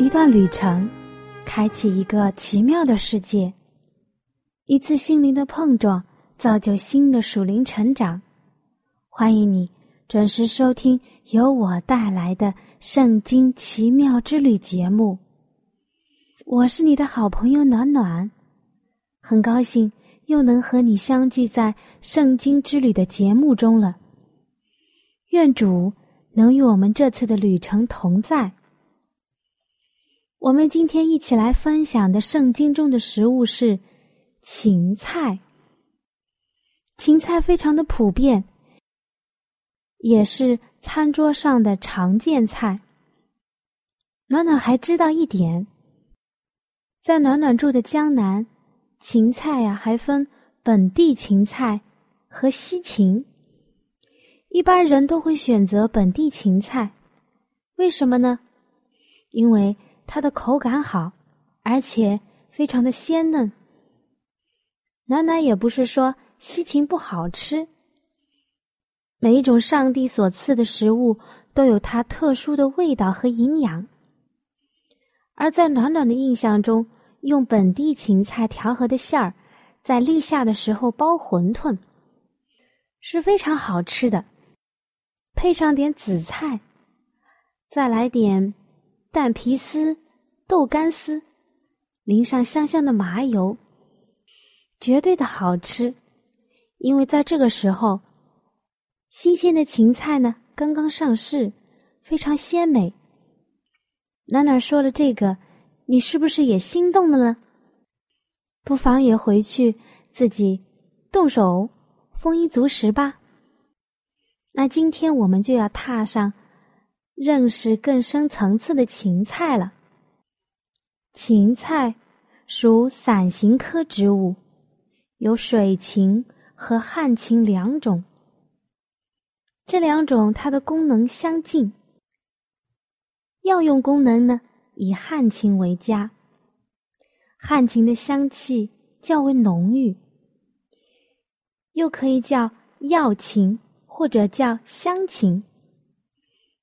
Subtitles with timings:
[0.00, 0.88] 一段旅程，
[1.44, 3.52] 开启一个奇妙的世界。
[4.64, 6.02] 一次心灵的碰撞，
[6.38, 8.18] 造就新的属灵成长。
[9.10, 9.68] 欢迎你
[10.08, 10.98] 准时收听
[11.32, 12.46] 由我带来的
[12.80, 15.18] 《圣经奇妙之旅》节目。
[16.46, 18.30] 我是你的好朋友暖暖，
[19.20, 19.92] 很高兴
[20.28, 23.98] 又能和你相聚在《圣经之旅》的节目中了。
[25.32, 25.92] 愿主
[26.32, 28.50] 能与我们这次的旅程同在。
[30.40, 33.78] 我们今天一起来分享的圣经中的食物是
[34.40, 35.38] 芹菜。
[36.96, 38.42] 芹菜非常的普遍，
[39.98, 42.78] 也是餐桌上的常见菜。
[44.28, 45.66] 暖暖还知道一点，
[47.02, 48.46] 在暖暖住的江南，
[48.98, 50.26] 芹菜呀还分
[50.62, 51.82] 本地芹菜
[52.28, 53.26] 和西芹。
[54.48, 56.92] 一般人都会选择本地芹菜，
[57.76, 58.40] 为什么呢？
[59.32, 59.76] 因为
[60.12, 61.12] 它的口感好，
[61.62, 63.52] 而且非常的鲜嫩。
[65.04, 67.68] 暖暖也不是说西芹不好吃，
[69.20, 71.16] 每一种上帝所赐的食物
[71.54, 73.86] 都有它特殊的味道和营养。
[75.36, 76.84] 而在暖暖的印象中，
[77.20, 79.32] 用本地芹菜调和的馅儿，
[79.84, 81.78] 在立夏的时候包馄饨，
[82.98, 84.24] 是非常好吃的。
[85.36, 86.58] 配上点紫菜，
[87.70, 88.52] 再来点
[89.12, 89.96] 蛋皮丝、
[90.46, 91.20] 豆干丝，
[92.04, 93.56] 淋上香香的麻油，
[94.78, 95.92] 绝对的好吃。
[96.78, 98.00] 因为在这个时候，
[99.08, 101.52] 新鲜的芹菜呢刚刚上市，
[102.02, 102.94] 非常鲜美。
[104.26, 105.36] 暖暖说了这个，
[105.86, 107.36] 你是不是也心动了呢？
[108.62, 109.74] 不妨也回去
[110.12, 110.64] 自己
[111.10, 111.68] 动手
[112.14, 113.18] 丰衣足食吧。
[114.52, 116.32] 那今天我们就要踏上
[117.22, 119.74] 认识更深层次的芹菜了。
[121.12, 121.94] 芹菜
[122.46, 124.34] 属伞形科植物，
[125.18, 128.02] 有水芹和旱芹两种。
[129.66, 131.70] 这两种它的功能相近，
[133.42, 134.40] 药用功能呢
[134.74, 136.10] 以旱芹为佳。
[137.38, 138.70] 旱芹的香气
[139.02, 139.94] 较为浓郁，
[141.72, 143.58] 又可以叫药芹。
[143.92, 145.44] 或者叫香芹，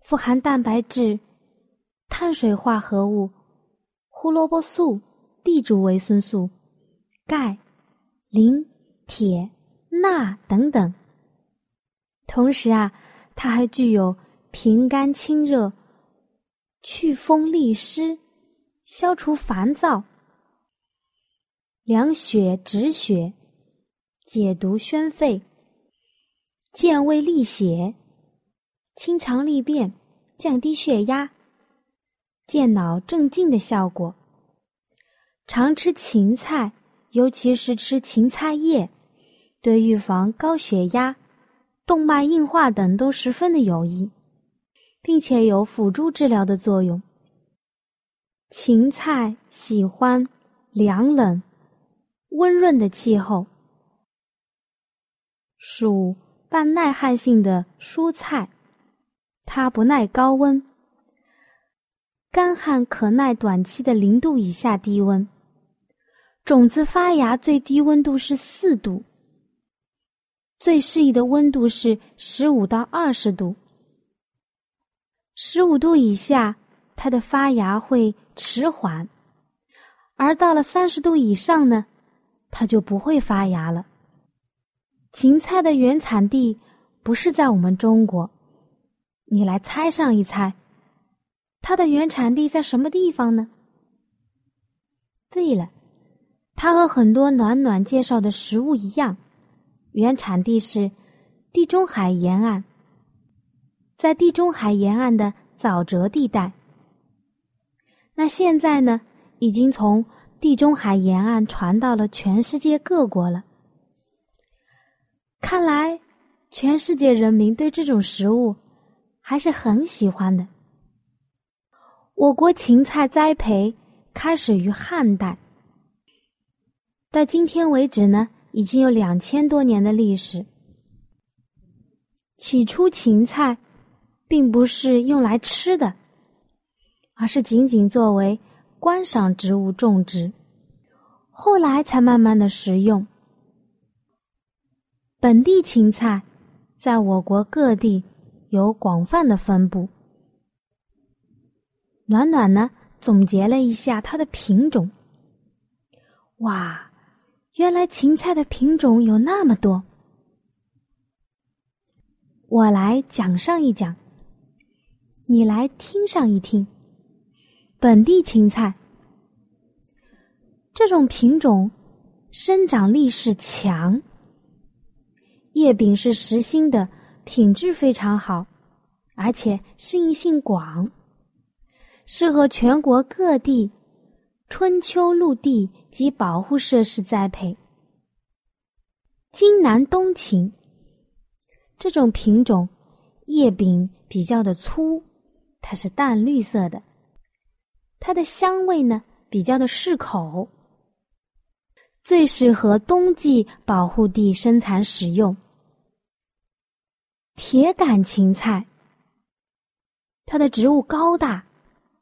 [0.08, 1.20] 富含蛋白质、
[2.08, 3.30] 碳水化合物、
[4.08, 5.02] 胡萝卜素、
[5.44, 6.50] B 族维生素、
[7.26, 7.58] 钙、
[8.30, 8.66] 磷、
[9.06, 9.50] 铁、
[9.90, 10.94] 钠等等。
[12.26, 12.90] 同时啊，
[13.36, 14.16] 它还具有
[14.50, 15.74] 平肝清热、
[16.84, 18.18] 祛风利湿、
[18.86, 20.02] 消除烦躁、
[21.84, 23.34] 凉血止血、
[24.26, 25.42] 解毒宣肺。
[26.72, 27.94] 健胃利血、
[28.98, 29.94] 清肠利便、
[30.40, 31.30] 降低血压、
[32.48, 34.16] 健脑镇静的效果。
[35.46, 36.72] 常吃芹菜，
[37.12, 38.90] 尤其是吃芹菜叶，
[39.62, 41.16] 对预防高血压、
[41.86, 44.10] 动脉硬化等都十分的有益，
[45.04, 47.00] 并且有辅助治疗的作用。
[48.50, 50.28] 芹菜喜欢
[50.72, 51.44] 凉冷、
[52.32, 53.46] 温润的气候，
[55.60, 56.16] 属。
[56.50, 58.50] 半耐旱性的蔬菜，
[59.50, 60.62] 它不耐高温，
[62.32, 65.26] 干旱可耐短期的零度以下低温。
[66.44, 69.04] 种子发芽最低温度是四度，
[70.60, 73.56] 最适宜的温度是十五到二十度。
[75.34, 76.58] 十五度以下，
[76.98, 79.08] 它的发芽会迟缓，
[80.18, 81.86] 而到了三十度以上呢，
[82.52, 83.86] 它就不会发芽了。
[85.14, 86.60] 芹菜的原产地
[87.02, 88.30] 不是在我们中国，
[89.30, 90.54] 你来猜上一猜，
[91.62, 93.50] 它的原产地在什么地方呢？
[95.30, 95.70] 对了，
[96.56, 99.18] 它和很多暖暖介绍的食物一样，
[99.92, 100.90] 原产地是
[101.52, 102.64] 地中海沿岸，
[103.98, 106.54] 在地中海沿岸的沼泽地带。
[108.16, 109.02] 那现在呢，
[109.40, 110.06] 已经从
[110.40, 113.44] 地中海沿岸传到了全世界各国了。
[115.42, 116.00] 看来，
[116.50, 118.56] 全世界人民对这种食物
[119.30, 120.48] 还是很喜欢的。
[122.16, 123.76] 我国芹菜栽培
[124.14, 125.38] 开始于汉代，
[127.12, 130.46] 到今天为止呢，已经有两千多年的历史。
[132.38, 133.58] 起初，芹菜
[134.30, 135.94] 并不是用来吃的，
[137.14, 138.40] 而是仅仅作为
[138.80, 140.32] 观赏植物种植，
[141.30, 143.06] 后来才慢慢的食用。
[145.20, 146.22] 本地芹菜
[146.80, 148.02] 在我国各地
[148.50, 149.88] 有广泛的分布。
[152.06, 154.90] 暖暖呢，总结了一下它的品种。
[156.38, 156.92] 哇，
[157.56, 159.84] 原来芹菜的品种有那么多！
[162.48, 163.94] 我来讲上一讲，
[165.26, 166.66] 你来听上一听。
[167.80, 168.74] 本地芹菜
[170.74, 171.70] 这种品种
[172.32, 174.02] 生长力是强，
[175.54, 176.88] 叶柄是实心的，
[177.28, 178.46] 品质非常好，
[179.16, 180.90] 而且适应性广。
[182.06, 183.70] 适合全国各地
[184.48, 187.56] 春秋陆地及保护设施栽培。
[189.34, 190.50] 金南冬芹
[191.78, 192.68] 这种品种
[193.26, 195.04] 叶柄比较的粗，
[195.60, 196.82] 它是淡绿色的，
[198.00, 200.48] 它的香味呢比较的适口，
[202.06, 205.36] 最适合冬季保护地生产使用。
[207.38, 208.66] 铁杆芹菜，
[210.26, 211.46] 它的植物高大。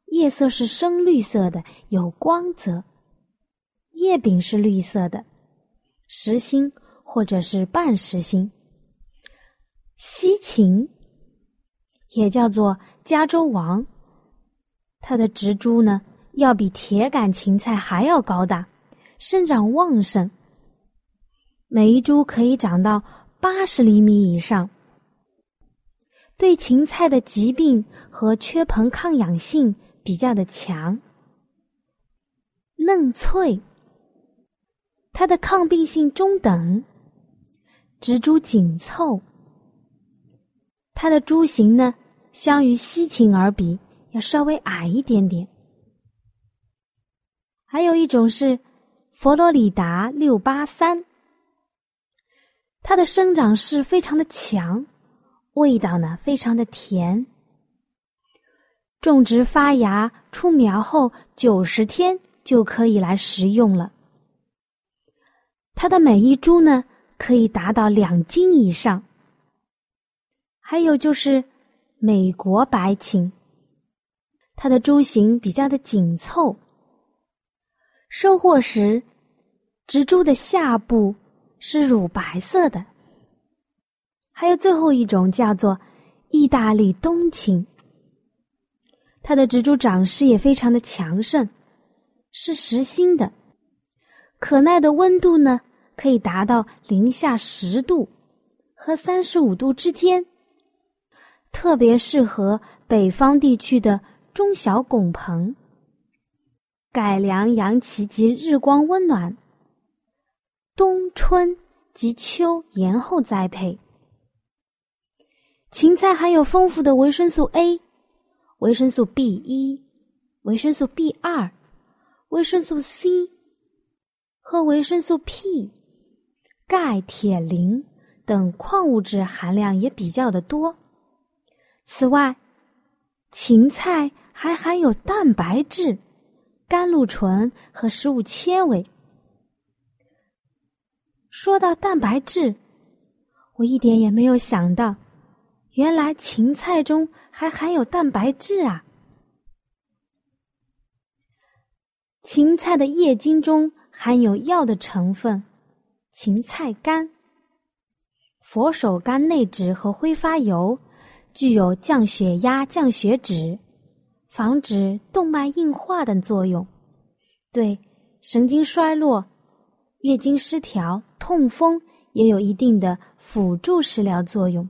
[0.06, 2.82] 叶色是深绿色的，有光泽；
[3.90, 5.24] 叶柄是绿色的，
[6.06, 6.72] 实心
[7.04, 8.50] 或者是半实心。
[9.96, 10.88] 西芹
[12.12, 13.84] 也叫做加州王，
[15.00, 16.00] 它的植株呢
[16.34, 18.66] 要比铁杆芹菜还要高大，
[19.18, 20.30] 生长旺盛，
[21.66, 23.02] 每一株可以长到
[23.40, 24.70] 八十厘米以上，
[26.36, 29.74] 对芹菜的疾病和缺硼抗氧性。
[30.06, 30.96] 比较的强，
[32.76, 33.60] 嫩脆，
[35.12, 36.84] 它的抗病性中等，
[37.98, 39.20] 植株紧凑，
[40.94, 41.92] 它的株形呢，
[42.30, 43.76] 相于西芹而比
[44.12, 45.48] 要稍微矮一点点。
[47.64, 48.56] 还有一种是
[49.10, 51.04] 佛罗里达六八三，
[52.84, 54.86] 它的生长势非常的强，
[55.56, 57.26] 味道呢非常的甜。
[59.00, 63.92] 种植发芽出苗后九十天就可以来食用了。
[65.74, 66.84] 它的每一株呢
[67.18, 69.02] 可以达到两斤以上。
[70.60, 71.44] 还有就是
[71.98, 73.30] 美国白芹，
[74.56, 76.56] 它的株形比较的紧凑，
[78.08, 79.02] 收获时
[79.86, 81.14] 植株的下部
[81.60, 82.84] 是乳白色的。
[84.38, 85.80] 还有最后一种叫做
[86.28, 87.66] 意大利冬青。
[89.22, 91.48] 它的植株长势也非常的强盛，
[92.32, 93.32] 是实心的，
[94.38, 95.58] 可耐的温度呢
[95.96, 98.06] 可以达到零下十度
[98.74, 100.26] 和三十五度之间，
[101.50, 103.98] 特别适合北方地区的
[104.34, 105.56] 中小拱棚，
[106.92, 109.34] 改良阳气及日光温暖，
[110.76, 111.56] 冬春
[111.94, 113.78] 及秋延后栽培。
[115.76, 117.78] 芹菜含有丰富的维生素 A。
[118.60, 119.78] 维生素 B 一、
[120.40, 121.50] 维生素 B 二、
[122.30, 123.10] 维生素 C
[124.40, 125.70] 和维生素 P、
[126.66, 127.84] 钙、铁、磷
[128.24, 130.74] 等矿物质含量也比较的多。
[131.84, 132.34] 此外，
[133.30, 135.98] 芹菜还含有蛋白质、
[136.66, 138.82] 甘露醇和食物纤维。
[141.28, 142.54] 说到蛋白质，
[143.56, 144.96] 我一点也没有想到。
[145.76, 148.82] 原来芹菜中还含有蛋白质啊！
[152.22, 155.44] 芹菜的叶茎中含有药的成分——
[156.12, 157.06] 芹菜苷、
[158.40, 160.78] 佛手柑内酯和挥发油，
[161.34, 163.58] 具有降血压、降血脂、
[164.30, 166.66] 防止动脉硬化等作用，
[167.52, 167.78] 对
[168.22, 169.22] 神经衰弱、
[170.00, 171.78] 月经失调、痛风
[172.14, 174.66] 也有一定的辅助食疗作用。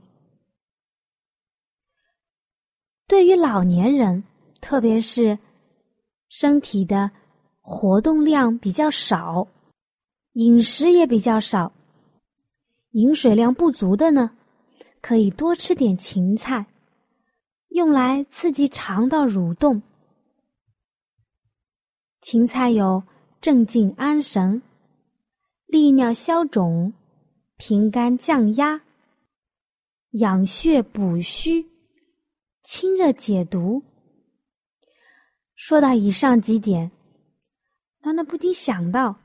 [3.07, 4.21] 对于老年人，
[4.59, 5.39] 特别是
[6.27, 7.09] 身体的
[7.61, 9.47] 活动量比较少、
[10.33, 11.71] 饮食也比较少、
[12.91, 14.31] 饮水量不足的呢，
[15.01, 16.65] 可以多吃点芹菜，
[17.69, 19.81] 用来刺激肠道蠕动。
[22.21, 23.01] 芹菜有
[23.39, 24.61] 镇静安神、
[25.65, 26.91] 利尿消肿、
[27.55, 28.81] 平肝降压、
[30.11, 31.65] 养血补虚。
[32.67, 33.81] 清热解毒，
[35.55, 36.91] 说到以上几点，
[38.01, 39.15] 暖暖不禁想到，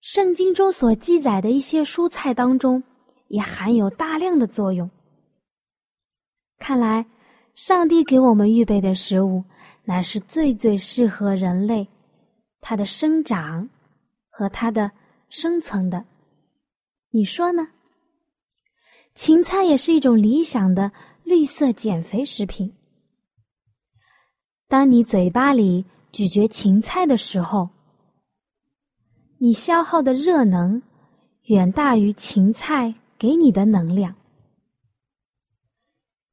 [0.00, 2.82] 圣经中所记载的一些蔬菜当中，
[3.28, 4.90] 也含有大量的作用。
[6.58, 7.06] 看来，
[7.54, 9.44] 上帝给我们预备的食物，
[9.84, 11.86] 乃是最最适合人类
[12.60, 13.70] 它的生长
[14.28, 14.90] 和它的
[15.28, 16.04] 生存的。
[17.10, 17.68] 你说呢？
[19.14, 20.90] 芹菜也是一种理想的
[21.32, 22.70] 绿色减肥食品。
[24.68, 27.70] 当你嘴巴里咀嚼芹菜的时候，
[29.38, 30.82] 你消耗的热能
[31.44, 34.14] 远大于芹菜给你的能量。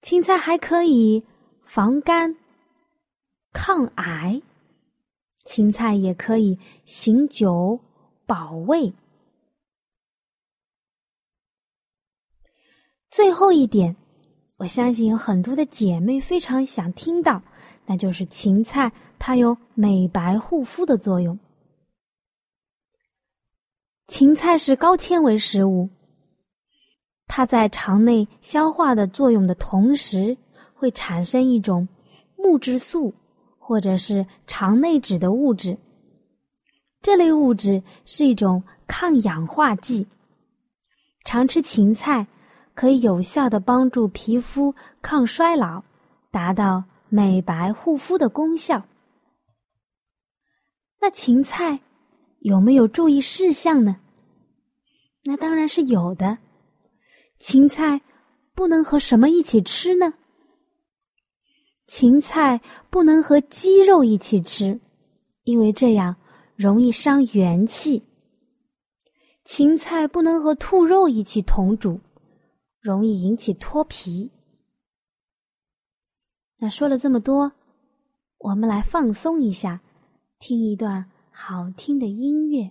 [0.01, 1.23] 芹菜还可以
[1.61, 2.35] 防肝、
[3.53, 4.41] 抗癌，
[5.45, 7.79] 芹菜也可以醒酒、
[8.25, 8.93] 保胃。
[13.09, 13.95] 最后一点，
[14.59, 17.41] 我相信有很多的姐妹非常想听到。
[17.85, 21.39] 那就是芹菜，它有美白护肤的作用。
[24.05, 25.89] 芹菜是高纤维食物，
[27.25, 30.37] 它在肠内消化的作用的同时，
[30.75, 31.87] 会产生一种
[32.35, 33.13] 木质素
[33.57, 35.75] 或者是肠内酯的物质。
[37.01, 40.05] 这类物质是一种抗氧化剂。
[41.23, 42.27] 常吃芹菜
[42.79, 45.83] 可以有效的帮助皮肤抗衰老，
[46.31, 46.85] 达到。
[47.11, 48.85] 美白护肤的功效。
[51.01, 51.79] 那芹菜
[52.41, 53.97] 有没有注意事项呢？
[55.23, 56.37] 那当然是有的。
[57.39, 57.99] 芹菜
[58.53, 60.13] 不能和什么一起吃呢？
[61.87, 64.79] 芹菜不能和鸡肉一起吃，
[65.45, 66.15] 因为这样
[66.55, 68.03] 容易伤元气。
[69.45, 71.99] 芹菜不能和兔肉一起同煮，
[72.79, 74.31] 容易引起脱皮。
[76.57, 77.51] 那说了这么多，
[78.37, 79.81] 我们来放松一下，
[80.39, 82.69] 听一段好听的音乐。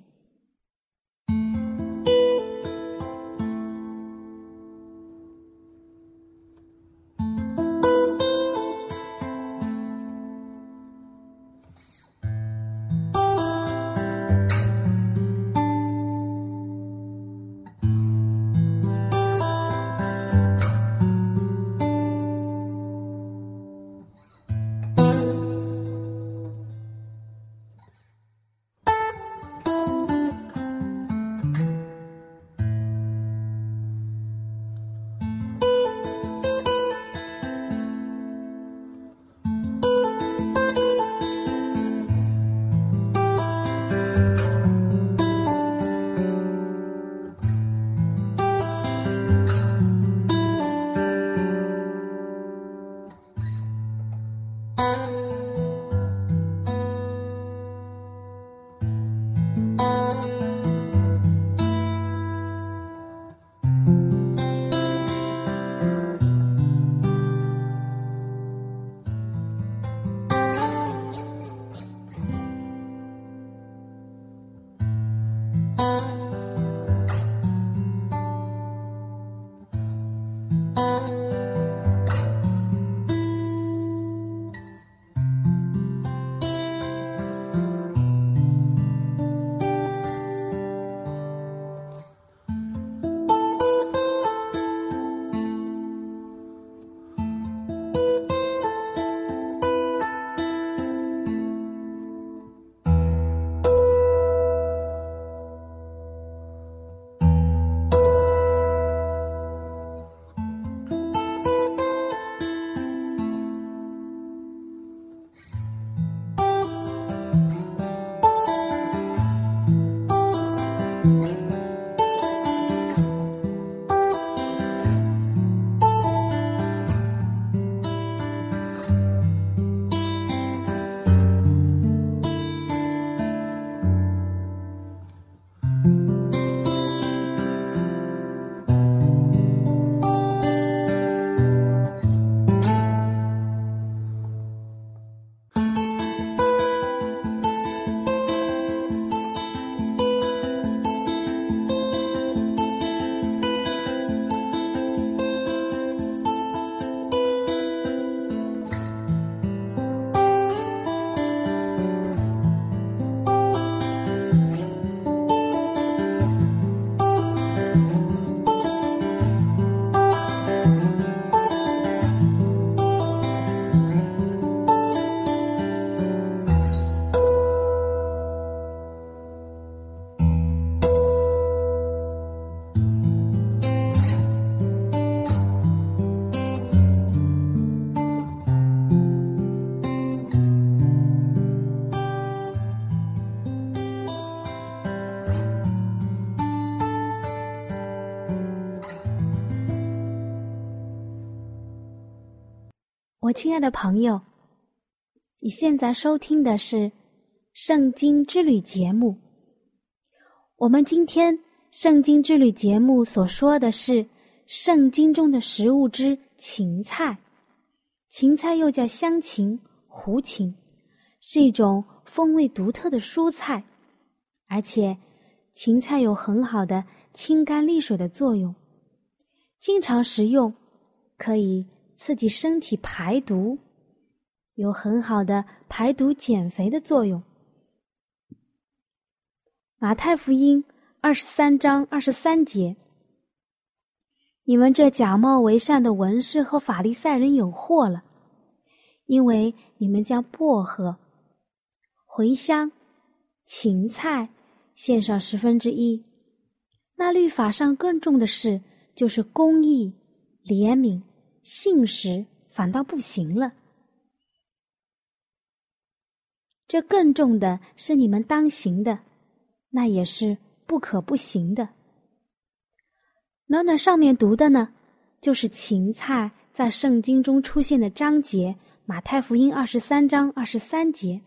[203.29, 204.19] 我亲爱的朋友，
[205.41, 206.77] 你现在收听的是
[207.53, 209.15] 《圣经之旅》节目。
[210.57, 211.35] 我们今天
[211.71, 214.07] 《圣经之旅》节目所说的是
[214.47, 217.19] 圣经中的食物之芹菜。
[218.09, 220.55] 芹菜又叫香芹、胡芹，
[221.21, 223.63] 是一种风味独特的蔬菜，
[224.47, 224.97] 而且
[225.53, 226.83] 芹菜有很好的
[227.13, 228.55] 清肝利水的作用，
[229.61, 230.55] 经常食用
[231.19, 231.67] 可以。
[231.99, 233.59] 刺激身体排毒，
[234.55, 237.21] 有很好的排毒减肥的作用。
[239.79, 240.65] 马太福音
[241.01, 242.77] 二十三章二十三节
[244.47, 248.05] ：“你们这假冒为善的文士和法利赛人有祸了，
[249.07, 250.97] 因为你们将薄荷、
[252.07, 252.71] 茴香、
[253.45, 254.29] 芹菜
[254.77, 256.05] 献上十分之一，
[256.95, 258.61] 那律法上更重的事
[258.95, 259.93] 就是公义、
[260.45, 261.03] 怜悯。”
[261.49, 263.55] 信实反倒不行了，
[266.67, 268.99] 这更重的是你们当行的，
[269.71, 270.37] 那也是
[270.67, 271.71] 不可不行的。
[273.47, 274.75] 暖暖上面读的呢，
[275.23, 281.23] 就是芹菜在圣经中出现的章节，马太福音二十三章二十三节。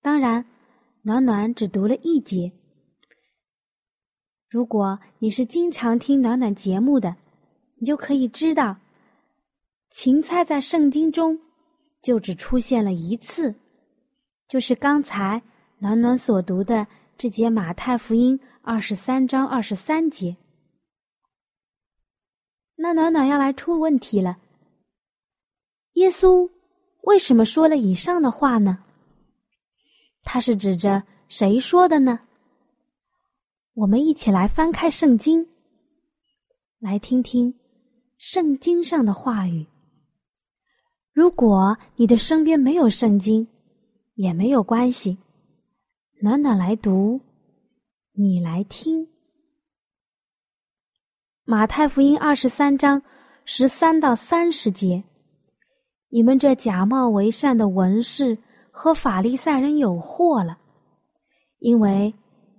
[0.00, 0.46] 当然，
[1.02, 2.50] 暖暖只读了一节。
[4.48, 7.14] 如果你是经常听暖暖节目的，
[7.76, 8.78] 你就可以知道。
[9.94, 11.38] 芹菜在圣经中
[12.02, 13.54] 就只出现了一次，
[14.48, 15.40] 就是刚才
[15.78, 16.84] 暖暖所读的
[17.16, 20.36] 这节马太福音二十三章二十三节。
[22.74, 24.36] 那暖暖要来出问题了：
[25.92, 26.50] 耶稣
[27.02, 28.82] 为什么说了以上的话呢？
[30.24, 32.18] 他是指着谁说的呢？
[33.74, 35.48] 我们一起来翻开圣经，
[36.80, 37.54] 来听听
[38.18, 39.64] 圣经上的话语。
[41.14, 43.46] 如果你的身边没有圣经，
[44.16, 45.16] 也没有关系。
[46.20, 47.20] 暖暖来读，
[48.14, 49.06] 你来听。
[51.44, 53.00] 马太福音二十三章
[53.44, 55.04] 十三到三十节，
[56.08, 58.36] 你们这假冒为善的文士
[58.72, 60.58] 和法利赛人有祸了，
[61.60, 62.12] 因为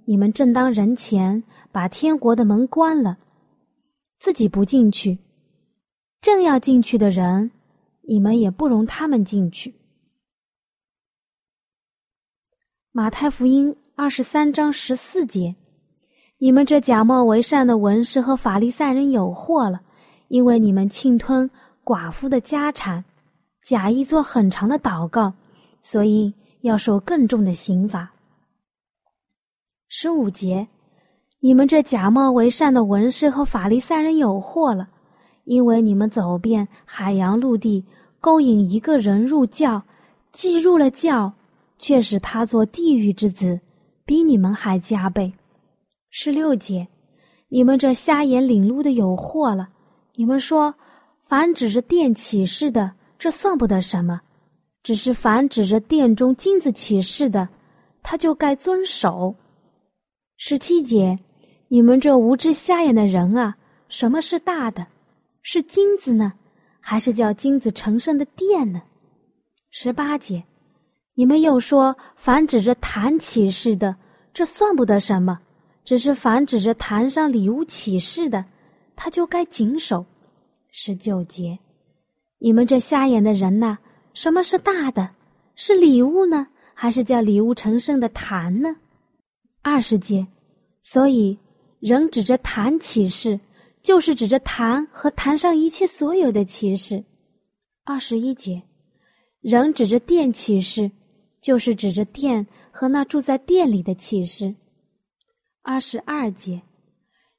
[0.06, 3.18] 你们正当人前把天国的门关了，
[4.18, 5.20] 自己不进去，
[6.22, 7.52] 正要进去的人。
[8.08, 9.76] 你们也不容他们进去。
[12.92, 15.56] 马太福音二十三章十四节：
[16.38, 19.82] 你们这假冒为善的文士和法利赛人有祸了，
[20.28, 21.50] 因为你们侵吞
[21.84, 23.04] 寡妇的家产，
[23.62, 25.34] 假意做很长的祷告，
[25.82, 28.14] 所以要受更重的刑罚。
[29.88, 30.68] 十五节：
[31.40, 34.90] 你们这假冒为善的文士和法利赛人有祸了。
[35.46, 37.84] 因为你们走遍海洋陆地，
[38.20, 39.82] 勾引一个人入教，
[40.32, 41.32] 既入了教，
[41.78, 43.60] 却使他做地狱之子，
[44.06, 45.32] 比你们还加倍。
[46.10, 46.88] 十六节，
[47.50, 49.70] 你们这瞎眼领路的有祸了。
[50.16, 50.74] 你们说，
[51.28, 54.20] 凡指着殿启示的，这算不得什么；
[54.82, 57.48] 只是凡指着殿中金子启示的，
[58.02, 59.36] 他就该遵守。
[60.38, 61.18] 十七节，
[61.68, 63.56] 你们这无知瞎眼的人啊，
[63.90, 64.86] 什么是大的？
[65.48, 66.34] 是金子呢，
[66.80, 68.82] 还是叫金子成圣的殿呢？
[69.70, 70.44] 十八节，
[71.14, 73.96] 你们又说凡指着坛启示的，
[74.34, 75.38] 这算不得什么；
[75.84, 78.44] 只是凡指着坛上礼物启示的，
[78.96, 80.04] 他就该谨守。
[80.72, 81.60] 十九节，
[82.40, 83.78] 你们这瞎眼的人呐，
[84.16, 85.12] 什么是大的？
[85.56, 88.76] 是礼物呢，还是叫礼物成圣的坛呢？
[89.62, 90.26] 二十节，
[90.82, 91.38] 所以
[91.80, 93.40] 人指着坛启示。
[93.86, 97.04] 就是指着坛和坛上一切所有的启示。
[97.84, 98.60] 二十一节，
[99.42, 100.90] 人指着殿启示，
[101.40, 104.56] 就是指着殿和那住在殿里的启示。
[105.62, 106.60] 二十二节，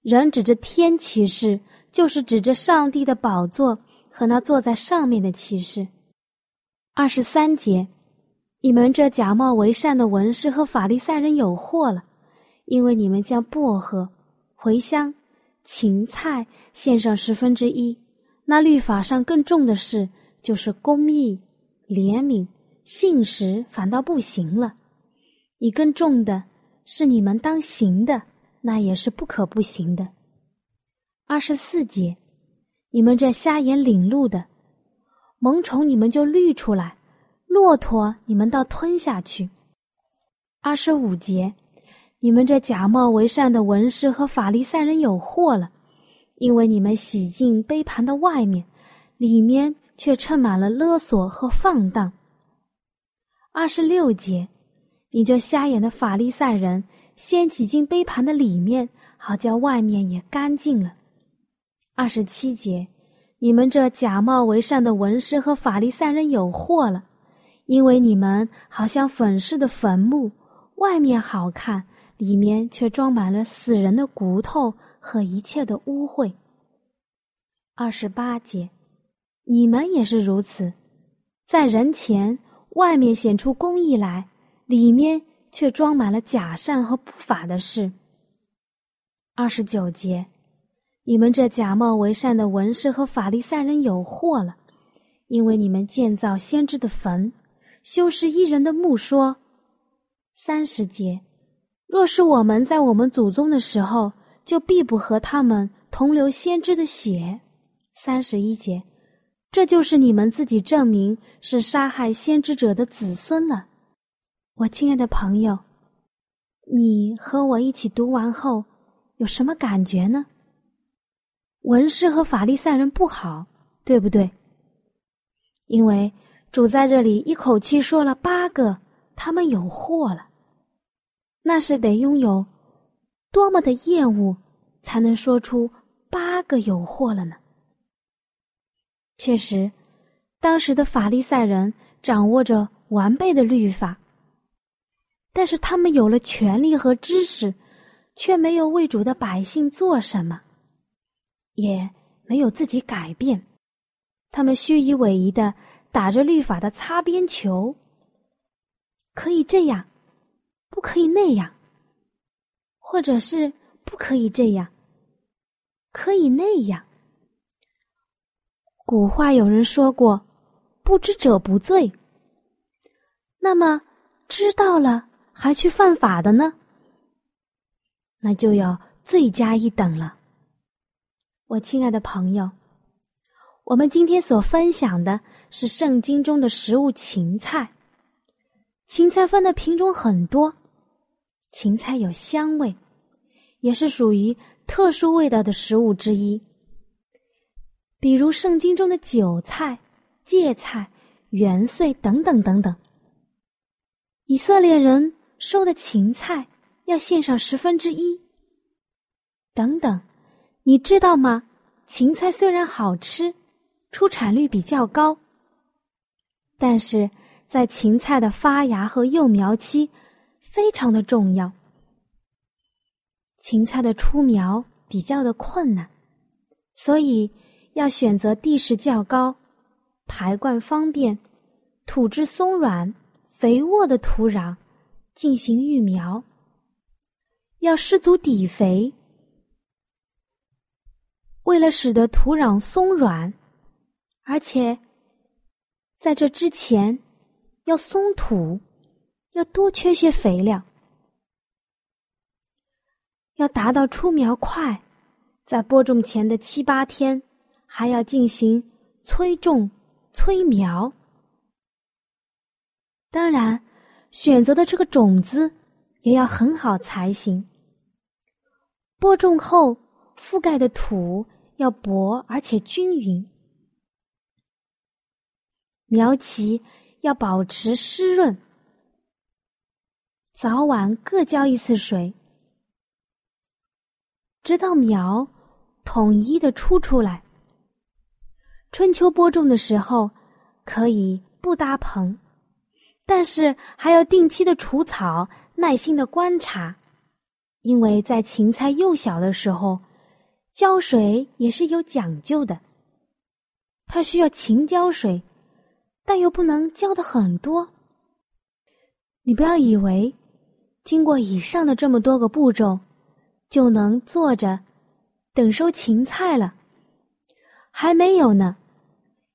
[0.02, 1.58] 人指着天启示，
[1.90, 3.76] 就是指着上帝的宝座
[4.08, 5.84] 和那坐在上面的启示。
[6.94, 7.88] 二十三节，
[8.60, 12.04] 你们这假冒为善的文士和法利赛人有祸了，
[12.66, 14.08] 因为你们将薄荷、
[14.56, 15.12] 茴香。
[15.66, 17.98] 芹菜献上十分之一，
[18.44, 20.08] 那律法上更重的事
[20.40, 21.40] 就是公义、
[21.88, 22.46] 怜悯、
[22.84, 24.74] 信实，反倒不行了。
[25.58, 26.44] 你更重的
[26.84, 28.22] 是你们当行的，
[28.60, 30.06] 那也是不可不行的。
[31.26, 32.16] 二十四节，
[32.92, 34.44] 你们这瞎眼领路的，
[35.40, 36.96] 萌宠你们就滤出来，
[37.46, 39.50] 骆驼你们倒吞下去。
[40.62, 41.52] 二十五节。
[42.20, 45.68] 你们这假冒为善的文士和法利赛人有祸了，
[46.36, 48.64] 因为你们洗净杯盘的外面，
[49.18, 52.10] 里面却充满了勒索和放荡。
[53.52, 54.48] 二十六节，
[55.12, 56.82] 你这瞎眼的法利赛人，
[57.16, 60.94] 先挤进杯盘的里面，好叫外面也干净了。
[61.94, 62.86] 二十七节，
[63.38, 67.04] 你们这假冒为善的文士和法利赛人有祸了，
[67.66, 70.30] 因为你们好像粉饰的坟墓，
[70.76, 71.82] 外面好看，
[72.16, 76.32] 里面却装满了死人的骨头和一切的污秽。
[77.74, 78.70] 二十八节，
[79.44, 80.72] 你们也是如此，
[81.46, 82.38] 在人前
[82.70, 84.28] 外面显出公义来，
[84.64, 85.20] 里面
[85.52, 87.92] 却装满了假善和不法的事。
[89.34, 90.26] 二十九节，
[91.04, 94.56] 你们这假冒为善的文士和法利赛人有祸了，
[95.28, 97.32] 因为你们建造先知的坟，
[97.82, 99.36] 修饰一人的墓，说。
[100.38, 101.20] 三十节，
[101.86, 104.12] 若是我们在我们祖宗的时候，
[104.44, 107.40] 就必不和他们同流先知的血。
[107.94, 108.82] 三十一节，
[109.50, 113.66] 这就是你们自己证明是杀害先知者的子孙了。
[114.54, 115.58] 我亲爱的朋友，
[116.72, 118.64] 你和我一起读完后
[119.16, 120.26] 有什么感觉呢？
[121.62, 123.46] 文士和法利赛人不好，
[123.84, 124.30] 对不对？
[125.68, 126.12] 因为
[126.52, 128.76] 主在这里一口气说了八个，
[129.16, 130.26] 他们有祸了。
[131.48, 132.44] 那是得拥有
[133.30, 134.36] 多么的厌恶，
[134.82, 135.70] 才能说出
[136.10, 137.36] 八个有祸了呢？
[139.16, 139.70] 确实，
[140.40, 143.96] 当时的法利赛人掌握着完备的律法，
[145.32, 147.54] 但是他们有了权力和知识，
[148.16, 150.40] 却没有为主的百姓做什么，
[151.54, 151.88] 也
[152.24, 153.40] 没有自己改变。
[154.32, 155.54] 他们虚以委蛇的
[155.92, 157.76] 打着律法的擦边球，
[159.14, 159.86] 可以这样，
[160.76, 161.50] 不可以那样，
[162.78, 163.50] 或者是
[163.82, 164.68] 不可以这样，
[165.90, 166.84] 可以那样。
[168.84, 170.20] 古话有人说过
[170.84, 171.90] ：“不知者不罪。”
[173.40, 173.80] 那么，
[174.28, 176.52] 知道了还去犯法的呢？
[178.20, 180.18] 那就要罪加一等了。
[181.46, 182.50] 我亲爱的朋友，
[183.64, 187.72] 我们今天所分享的是圣经中的食物——芹菜。
[188.86, 190.54] 芹菜分的品种很多，
[191.52, 192.74] 芹菜有香味，
[193.60, 196.42] 也是属于特殊味道的食物之一。
[197.98, 199.78] 比如圣经中的韭菜、
[200.24, 200.90] 芥菜、
[201.30, 202.74] 元穗等等等等。
[204.26, 206.46] 以色列人收的芹菜
[206.84, 208.20] 要献上十分之一。
[209.54, 210.00] 等等，
[210.64, 211.42] 你知道吗？
[211.86, 213.32] 芹菜虽然好吃，
[213.92, 215.16] 出产率比较高，
[216.58, 217.08] 但是
[217.48, 219.88] 在芹菜的发芽和幼苗期
[220.56, 221.52] 非常的重要。
[223.36, 225.90] 芹菜的出苗比较的困难，
[226.74, 227.30] 所以。
[227.74, 229.36] 要选择地势较高、
[230.06, 231.18] 排灌方便、
[231.84, 232.94] 土质松软、
[233.26, 234.56] 肥沃的土壤
[235.14, 236.24] 进行育苗。
[237.58, 238.90] 要施足底肥，
[241.42, 243.30] 为了使得土壤松软，
[244.22, 244.78] 而且
[245.98, 246.98] 在这之前
[247.66, 248.58] 要松土，
[249.36, 250.60] 要多缺些肥料。
[253.34, 254.82] 要达到出苗快，
[255.44, 257.22] 在播种前的七八天。
[257.68, 258.62] 还要进行
[259.04, 259.70] 催种、
[260.12, 260.90] 催苗。
[263.10, 263.60] 当然，
[264.10, 265.52] 选择的这个种子
[266.00, 267.46] 也要很好才行。
[268.98, 269.76] 播种后
[270.16, 273.28] 覆盖的土要薄而且均匀，
[275.86, 276.62] 苗期
[277.02, 278.34] 要保持湿润，
[280.36, 282.12] 早晚各浇一次水，
[284.42, 285.26] 直到苗
[285.82, 287.22] 统一的出出来。
[288.70, 290.10] 春秋播种的时候，
[290.62, 292.18] 可以不搭棚，
[293.06, 296.76] 但是还要定期的除草，耐心的观察，
[297.62, 299.80] 因为在芹菜幼小的时候，
[300.52, 302.60] 浇水也是有讲究的。
[303.86, 305.22] 它需要勤浇水，
[306.04, 307.66] 但又不能浇的很多。
[309.22, 310.14] 你不要以为，
[310.86, 312.78] 经过以上的这么多个步骤，
[313.50, 314.60] 就能坐着
[315.34, 316.54] 等收芹菜了，
[317.72, 318.56] 还没有呢。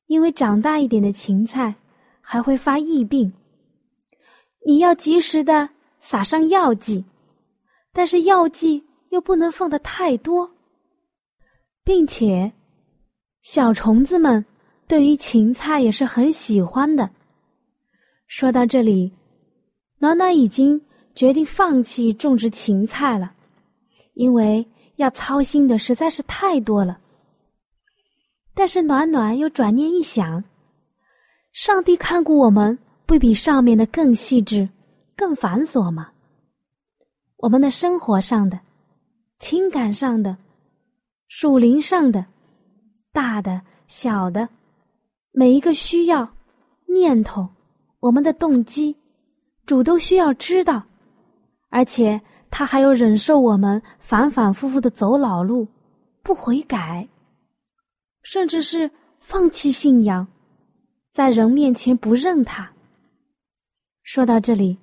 [0.08, 1.76] 因为长大一点的芹菜
[2.22, 3.32] 还会发疫病，
[4.66, 5.68] 你要及时的
[6.00, 7.04] 撒上药剂，
[7.92, 10.50] 但是药剂又不能放的太多，
[11.84, 12.50] 并且
[13.42, 14.44] 小虫子们
[14.88, 17.10] 对于芹菜也是很喜欢的。
[18.28, 19.12] 说到这里，
[19.98, 20.82] 暖暖已经
[21.13, 23.34] 决定放弃种植芹菜了，
[24.13, 27.00] 因为要操心的实在是太多了。
[28.54, 30.43] 但是暖暖又转念一想，
[31.54, 34.67] 上帝看顾我们，不比上面的更细致、
[35.15, 36.12] 更繁琐吗？
[37.38, 38.60] 我们的生活上的、
[39.39, 40.38] 情感上的、
[41.28, 42.26] 属灵上的、
[43.12, 44.47] 大的、小的，
[45.32, 46.30] 每一个需要、
[46.88, 47.47] 念头、
[48.00, 48.95] 我们的动机，
[49.65, 50.84] 主都需要知道，
[51.71, 55.67] 而且他还有忍受我们反反复复的走老路，
[56.21, 57.07] 不悔改。
[58.23, 60.27] 甚至是放弃信仰，
[61.12, 62.71] 在人面前不认他。
[64.03, 64.77] 说到这里，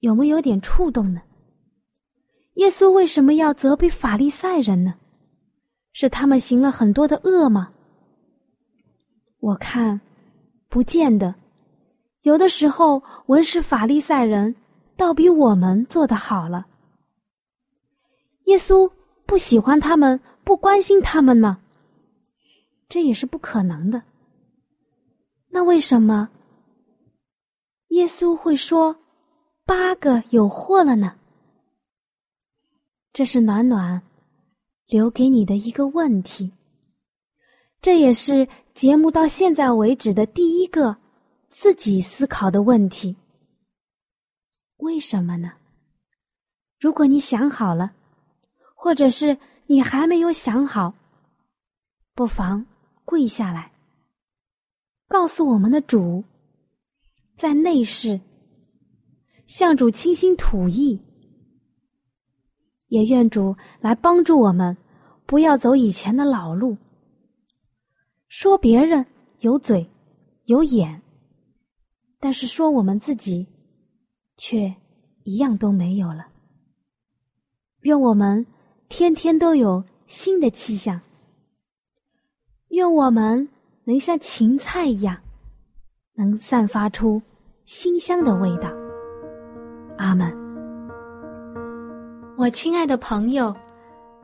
[0.00, 1.20] 有没有点触动呢？
[2.54, 4.94] 耶稣为什么要责备法利赛人呢？
[5.92, 7.70] 是他们行了很多的恶吗？
[9.40, 10.00] 我看，
[10.68, 11.34] 不见得。
[12.22, 14.54] 有的时候，文士法利赛人
[15.00, 16.66] 倒比我们做的好了。
[18.44, 18.86] 耶稣
[19.24, 21.58] 不喜欢他们，不关心他们吗？
[22.86, 24.02] 这也是不可能的。
[25.48, 26.28] 那为什么
[27.88, 28.94] 耶稣会说
[29.64, 31.16] 八个有祸了呢？
[33.14, 34.02] 这是暖暖
[34.86, 36.52] 留给你的一个问题。
[37.80, 40.94] 这也是节目到现在为止的第一个
[41.48, 43.16] 自己思考的问题。
[44.80, 45.52] 为什么呢？
[46.78, 47.92] 如果你想好了，
[48.74, 50.92] 或者是你还没有想好，
[52.14, 52.66] 不妨。
[53.02, 53.72] 跪下来，
[55.08, 56.22] 告诉我们的主，
[57.36, 58.20] 在内室
[59.48, 60.96] 向主倾心吐意，
[62.86, 64.76] 也愿主来帮助我们，
[65.26, 66.78] 不要走以前的老路。
[68.28, 69.04] 说别人
[69.40, 69.84] 有嘴
[70.44, 71.02] 有眼，
[72.20, 73.44] 但是说我们自己
[74.40, 74.74] 却
[75.24, 76.26] 一样都没有了。
[77.82, 78.44] 愿我们
[78.88, 80.98] 天天都有新的气象。
[82.68, 83.46] 愿我们
[83.84, 85.14] 能像芹菜一样，
[86.14, 87.20] 能散发出
[87.66, 88.72] 馨香的味道。
[89.98, 90.34] 阿门。
[92.38, 93.54] 我亲爱的朋友，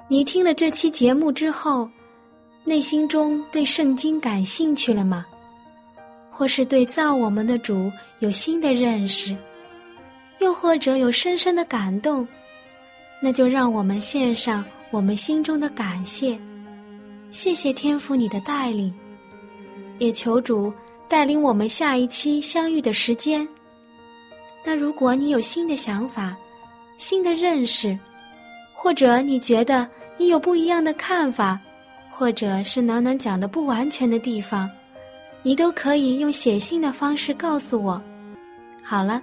[0.09, 1.87] 你听了这期节目之后，
[2.64, 5.26] 内心中对圣经感兴趣了吗？
[6.31, 9.37] 或是对造我们的主有新的认识，
[10.38, 12.27] 又或者有深深的感动？
[13.22, 16.38] 那就让我们献上我们心中的感谢。
[17.31, 18.92] 谢谢天父你的带领，
[19.99, 20.72] 也求主
[21.09, 23.46] 带领我们下一期相遇的时间。
[24.64, 26.37] 那如果你有新的想法、
[26.99, 27.99] 新的认识，
[28.75, 31.59] 或者你觉得你有不一样的看法，
[32.11, 34.70] 或者是暖暖讲的不完全的地方，
[35.42, 38.01] 你都可以用写信的方式告诉我。
[38.83, 39.22] 好了，